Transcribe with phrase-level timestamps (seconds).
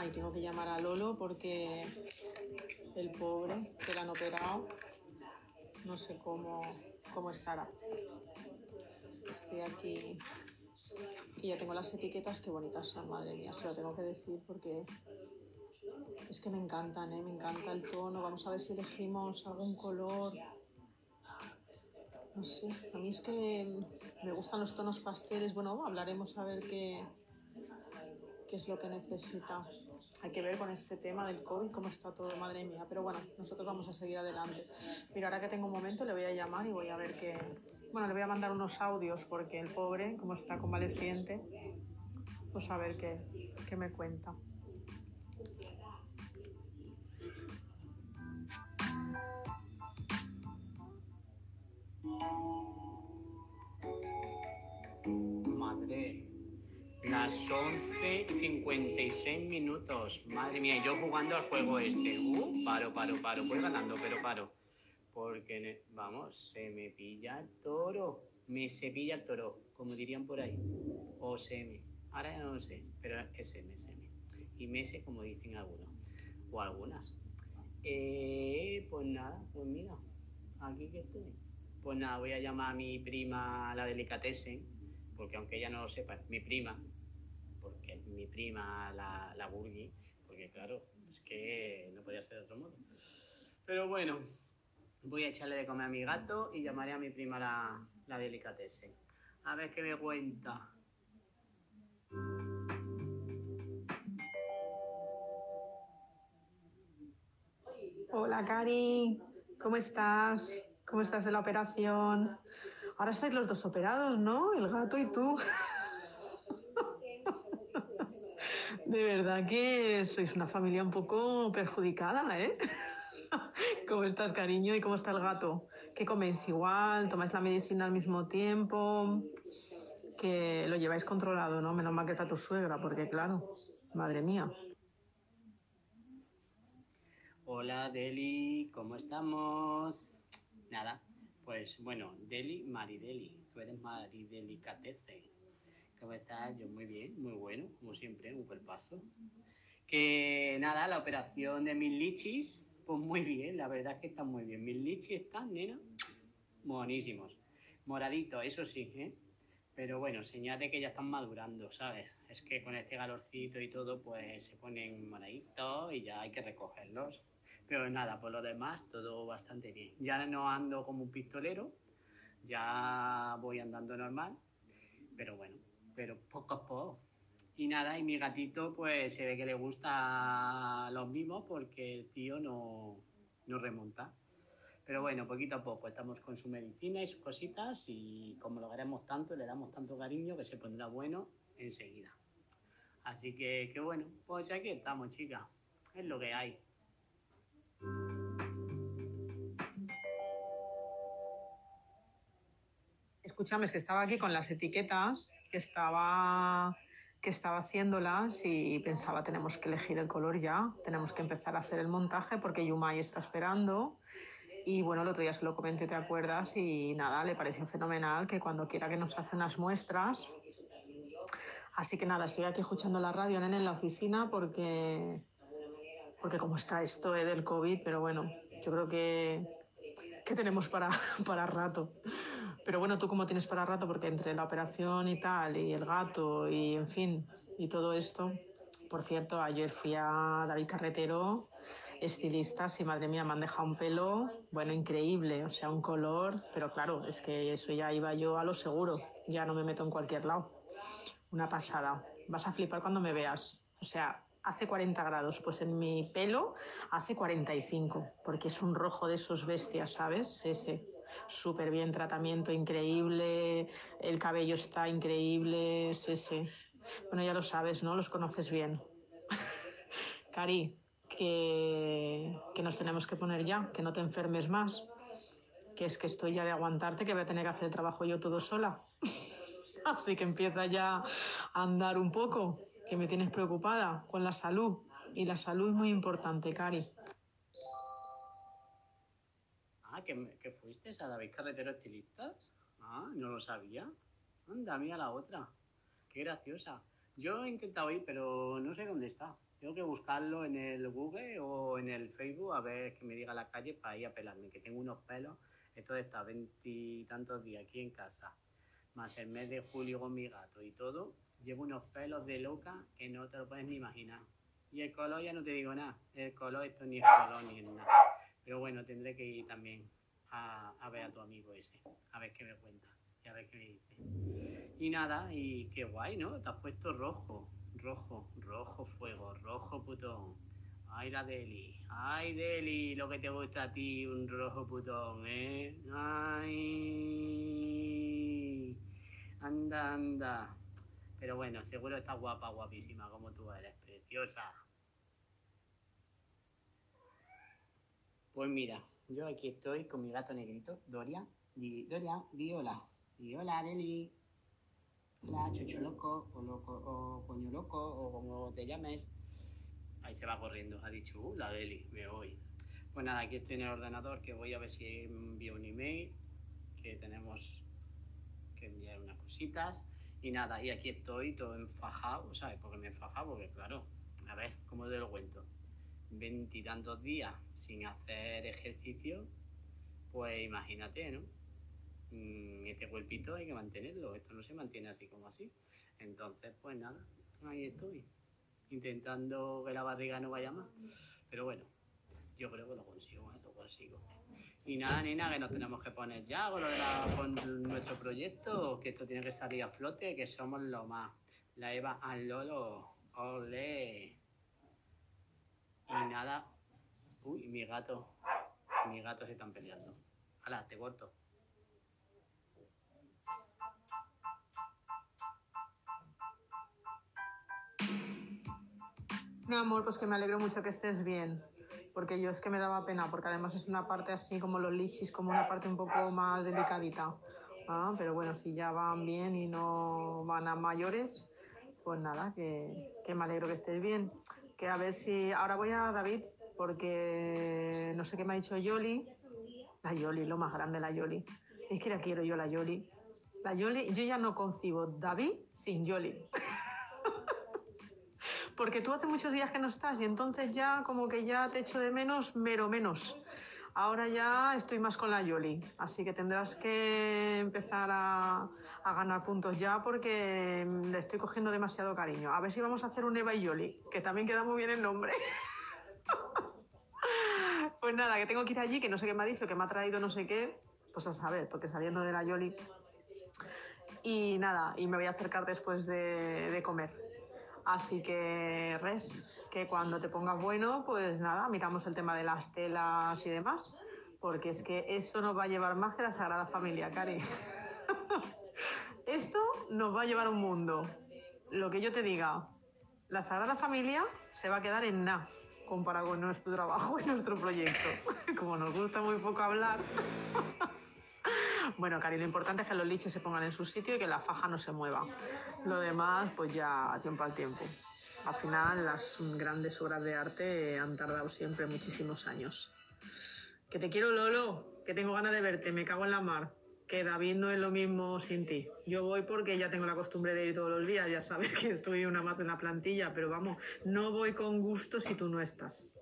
[0.00, 1.84] Ay, tengo que llamar a Lolo porque
[2.94, 4.66] el pobre que le han operado,
[5.84, 6.62] no sé cómo,
[7.12, 7.68] cómo estará.
[9.28, 10.18] Estoy aquí
[11.42, 14.42] y ya tengo las etiquetas, qué bonitas son, madre mía, se lo tengo que decir
[14.46, 14.86] porque
[16.30, 17.20] es que me encantan, ¿eh?
[17.20, 18.22] me encanta el tono.
[18.22, 20.32] Vamos a ver si elegimos algún color.
[22.34, 23.78] No sé, a mí es que
[24.24, 25.52] me gustan los tonos pasteles.
[25.52, 27.04] Bueno, hablaremos a ver qué,
[28.50, 29.64] qué es lo que necesita.
[30.22, 32.84] Hay que ver con este tema del COVID cómo está todo, madre mía.
[32.88, 34.66] Pero bueno, nosotros vamos a seguir adelante.
[35.14, 37.38] Mira, ahora que tengo un momento le voy a llamar y voy a ver qué...
[37.92, 41.40] Bueno, le voy a mandar unos audios porque el pobre, como está convaleciente,
[42.52, 43.18] pues a ver qué,
[43.68, 44.34] qué me cuenta.
[57.10, 60.24] Las 11.56 minutos.
[60.28, 62.16] Madre mía, yo jugando al juego este.
[62.20, 63.44] Uh, paro, paro, paro.
[63.48, 64.52] Voy ganando, pero paro.
[65.12, 68.22] Porque, vamos, se me pilla el toro.
[68.46, 70.56] Me se pilla el toro, como dirían por ahí.
[71.18, 71.80] O se me.
[72.12, 74.08] Ahora ya no lo sé, pero es M, es M.
[74.58, 75.88] Y mese, como dicen algunos.
[76.52, 77.12] O algunas.
[77.82, 79.96] Eh, pues nada, pues mira,
[80.60, 81.34] aquí que estoy.
[81.82, 84.62] Pues nada, voy a llamar a mi prima la delicatessen,
[85.16, 86.78] porque aunque ella no lo sepa, es mi prima,
[88.10, 89.92] mi prima la, la Burgi,
[90.26, 92.76] porque claro, es que no podía ser de otro modo.
[93.66, 94.18] Pero bueno,
[95.02, 98.18] voy a echarle de comer a mi gato y llamaré a mi prima la, la
[98.18, 98.92] delicatessen.
[99.44, 100.70] A ver qué me cuenta.
[108.12, 109.22] Hola, Cari.
[109.62, 110.60] ¿Cómo estás?
[110.84, 112.36] ¿Cómo estás de la operación?
[112.98, 114.52] Ahora estáis los dos operados, ¿no?
[114.52, 115.38] El gato y tú.
[118.90, 122.58] De verdad que sois una familia un poco perjudicada, ¿eh?
[123.88, 124.74] ¿Cómo estás, cariño?
[124.74, 125.68] ¿Y cómo está el gato?
[125.94, 127.08] ¿Qué coméis igual?
[127.08, 129.22] ¿Tomáis la medicina al mismo tiempo?
[130.18, 131.72] Que lo lleváis controlado, ¿no?
[131.72, 133.58] Menos mal que está tu suegra, porque claro,
[133.94, 134.50] madre mía.
[137.44, 140.14] Hola Deli, ¿cómo estamos?
[140.68, 141.00] Nada,
[141.44, 145.30] pues bueno, Deli, Marideli, tú eres Marideli Catese.
[146.00, 146.58] ¿Cómo estás?
[146.58, 149.02] Yo muy bien, muy bueno, como siempre, un cuerpazo.
[149.86, 154.28] Que nada, la operación de mis lichis, pues muy bien, la verdad es que están
[154.28, 154.64] muy bien.
[154.64, 155.78] Mis lichis están, nena,
[156.64, 157.36] buenísimos.
[157.84, 159.12] Moraditos, eso sí, ¿eh?
[159.74, 162.06] Pero bueno, señal de que ya están madurando, ¿sabes?
[162.30, 166.40] Es que con este calorcito y todo, pues se ponen moraditos y ya hay que
[166.40, 167.22] recogerlos.
[167.68, 169.94] Pero nada, por lo demás, todo bastante bien.
[170.00, 171.70] Ya no ando como un pistolero,
[172.48, 174.34] ya voy andando normal,
[175.14, 175.56] pero bueno,
[175.94, 177.00] pero poco a poco.
[177.56, 182.10] Y nada, y mi gatito, pues se ve que le gusta los mimos porque el
[182.10, 182.96] tío no,
[183.46, 184.14] no remonta.
[184.86, 188.70] Pero bueno, poquito a poco estamos con su medicina y sus cositas y como lo
[188.70, 191.28] queremos tanto, le damos tanto cariño que se pondrá bueno
[191.58, 192.16] enseguida.
[193.04, 195.42] Así que, que bueno, pues aquí estamos, chicas.
[195.94, 196.58] Es lo que hay.
[203.22, 206.76] Escúchame, es que estaba aquí con las etiquetas, que estaba,
[207.20, 211.58] que estaba haciéndolas y pensaba, tenemos que elegir el color ya, tenemos que empezar a
[211.58, 213.98] hacer el montaje porque Yumai está esperando.
[214.66, 216.56] Y bueno, el otro día se lo comenté, ¿te acuerdas?
[216.56, 220.28] Y nada, le pareció fenomenal que cuando quiera que nos hace unas muestras.
[221.74, 225.22] Así que nada, estoy aquí escuchando la radio, nene, en la oficina porque,
[226.20, 228.30] porque como está esto eh, del COVID, pero bueno,
[228.62, 229.46] yo creo que,
[230.26, 230.88] que tenemos para,
[231.26, 231.94] para rato.
[232.70, 235.84] Pero bueno, tú cómo tienes para rato, porque entre la operación y tal, y el
[235.84, 237.26] gato, y en fin,
[237.58, 238.30] y todo esto.
[238.88, 241.42] Por cierto, ayer fui a David Carretero,
[242.00, 246.44] estilistas, y madre mía, me han dejado un pelo, bueno, increíble, o sea, un color,
[246.54, 249.82] pero claro, es que eso ya iba yo a lo seguro, ya no me meto
[249.82, 250.52] en cualquier lado.
[251.32, 252.06] Una pasada.
[252.28, 253.64] Vas a flipar cuando me veas.
[253.80, 256.54] O sea, hace 40 grados, pues en mi pelo
[256.92, 260.46] hace 45, porque es un rojo de esos bestias, ¿sabes?
[260.46, 260.86] Ese.
[261.26, 263.68] Súper bien, tratamiento increíble,
[264.00, 266.48] el cabello está increíble, es ese.
[267.08, 267.94] Bueno, ya lo sabes, ¿no?
[267.94, 268.82] Los conoces bien.
[270.32, 270.76] Cari,
[271.08, 274.88] que, que nos tenemos que poner ya, que no te enfermes más,
[275.76, 278.04] que es que estoy ya de aguantarte, que voy a tener que hacer el trabajo
[278.04, 278.82] yo todo sola.
[279.84, 281.02] Así que empieza ya
[281.54, 284.78] a andar un poco, que me tienes preocupada con la salud.
[285.14, 286.88] Y la salud es muy importante, Cari.
[290.10, 292.32] ¿Que, que fuiste a David Carretero Estilistas?
[292.80, 293.88] Ah, no lo sabía.
[294.48, 295.48] Anda, mira la otra.
[296.08, 296.82] Qué graciosa.
[297.16, 299.36] Yo he intentado ir, pero no sé dónde está.
[299.60, 303.34] Tengo que buscarlo en el Google o en el Facebook a ver que me diga
[303.34, 305.36] la calle para ir a pelarme, que tengo unos pelos.
[305.76, 308.34] Esto estar veintitantos días aquí en casa,
[308.94, 311.14] más el mes de julio con mi gato y todo,
[311.44, 314.20] llevo unos pelos de loca que no te lo puedes ni imaginar.
[314.72, 317.60] Y el color ya no te digo nada, el color esto ni es color ni
[317.60, 317.86] es nada.
[318.44, 319.88] Pero bueno, tendré que ir también
[320.30, 321.78] a, ver a tu amigo ese,
[322.12, 322.88] a ver qué me cuenta
[323.24, 323.94] y a ver qué me dice.
[324.78, 326.40] Y nada, y qué guay, ¿no?
[326.40, 330.34] Te has puesto rojo, rojo, rojo fuego, rojo putón.
[330.88, 335.76] Ay, la Deli, ay, Deli, lo que te gusta a ti, un rojo putón, ¿eh?
[335.92, 336.60] Ay,
[339.40, 340.56] anda, anda.
[341.20, 344.52] Pero bueno, seguro estás guapa, guapísima como tú eres, preciosa.
[348.32, 351.26] Pues mira, yo aquí estoy con mi gato negrito, Doria.
[351.54, 352.80] Di, Doria, di hola.
[353.16, 354.10] Di hola, Deli.
[355.26, 359.08] Hola, chucho loco, o loco, o coño loco, o como te llames.
[360.02, 362.38] Ahí se va corriendo, ha dicho, uh, la Deli, me voy.
[362.94, 366.14] Pues nada, aquí estoy en el ordenador, que voy a ver si envío un email,
[366.82, 367.64] que tenemos
[368.56, 369.82] que enviar unas cositas.
[370.22, 372.58] Y nada, y aquí estoy todo enfajado, ¿sabes?
[372.60, 373.84] Porque me he enfajado, porque claro,
[374.28, 375.44] a ver, ¿cómo te lo cuento?
[376.10, 379.26] Veintitantos días sin hacer ejercicio,
[380.12, 381.20] pues imagínate, ¿no?
[382.10, 385.52] Mm, Este cuerpito hay que mantenerlo, esto no se mantiene así como así.
[385.98, 386.98] Entonces, pues nada,
[387.46, 388.04] ahí estoy,
[388.70, 390.68] intentando que la barriga no vaya más.
[391.28, 391.62] Pero bueno,
[392.38, 393.38] yo creo que lo consigo, ¿eh?
[393.44, 394.00] lo consigo.
[394.64, 399.06] Y nada, nena, que nos tenemos que poner ya con, con nuestro proyecto, que esto
[399.06, 401.12] tiene que salir a flote, que somos lo más.
[401.56, 404.19] La Eva al Lolo, ole.
[405.90, 406.46] Y nada,
[407.24, 408.06] uy, mi gato,
[408.88, 409.92] mis gatos se están peleando.
[410.44, 411.12] Hala, te corto.
[419.48, 421.42] No, amor, pues que me alegro mucho que estés bien.
[421.92, 424.72] Porque yo es que me daba pena, porque además es una parte así como los
[424.72, 427.16] lichis, como una parte un poco más delicadita.
[427.66, 431.28] Ah, pero bueno, si ya van bien y no van a mayores,
[431.82, 434.12] pues nada, que, que me alegro que estés bien.
[434.60, 435.32] Que a ver si.
[435.32, 436.20] Ahora voy a David,
[436.58, 439.08] porque no sé qué me ha dicho Yoli.
[439.82, 441.24] La Yoli, lo más grande, la Yoli.
[441.70, 442.86] Es que la quiero yo, la Yoli.
[443.42, 446.14] La Yoli, yo ya no concibo David sin Yoli.
[448.58, 451.60] Porque tú hace muchos días que no estás y entonces ya como que ya te
[451.60, 453.16] echo de menos, mero menos.
[453.74, 458.48] Ahora ya estoy más con la Yoli, así que tendrás que empezar a,
[458.84, 462.34] a ganar puntos ya porque le estoy cogiendo demasiado cariño.
[462.34, 464.70] A ver si vamos a hacer un Eva y Yoli, que también queda muy bien
[464.70, 465.12] el nombre.
[467.80, 469.54] pues nada, que tengo que ir allí, que no sé qué me ha dicho, que
[469.54, 470.60] me ha traído no sé qué,
[470.92, 472.56] pues a saber, porque saliendo de la Yoli.
[474.02, 476.90] Y nada, y me voy a acercar después de, de comer.
[477.64, 482.52] Así que, res, que cuando te pongas bueno, pues nada, miramos el tema de las
[482.52, 483.74] telas y demás,
[484.20, 487.18] porque es que esto nos va a llevar más que la Sagrada Familia, Cari.
[489.06, 489.38] esto
[489.70, 490.88] nos va a llevar un mundo.
[491.50, 492.48] Lo que yo te diga,
[493.08, 495.28] la Sagrada Familia se va a quedar en nada
[495.70, 497.88] comparado con nuestro trabajo y nuestro proyecto.
[498.38, 499.78] Como nos gusta muy poco hablar.
[501.76, 504.06] Bueno, Cari, lo importante es que los liches se pongan en su sitio y que
[504.06, 505.06] la faja no se mueva.
[505.64, 507.64] Lo demás, pues ya tiempo al tiempo.
[508.24, 512.70] Al final, las grandes obras de arte han tardado siempre muchísimos años.
[513.68, 516.54] Que te quiero, Lolo, que tengo ganas de verte, me cago en la mar.
[516.86, 518.68] Que David no es lo mismo sin ti.
[518.86, 521.70] Yo voy porque ya tengo la costumbre de ir todos los días, ya sabes que
[521.70, 525.40] estoy una más en la plantilla, pero vamos, no voy con gusto si tú no
[525.40, 525.94] estás.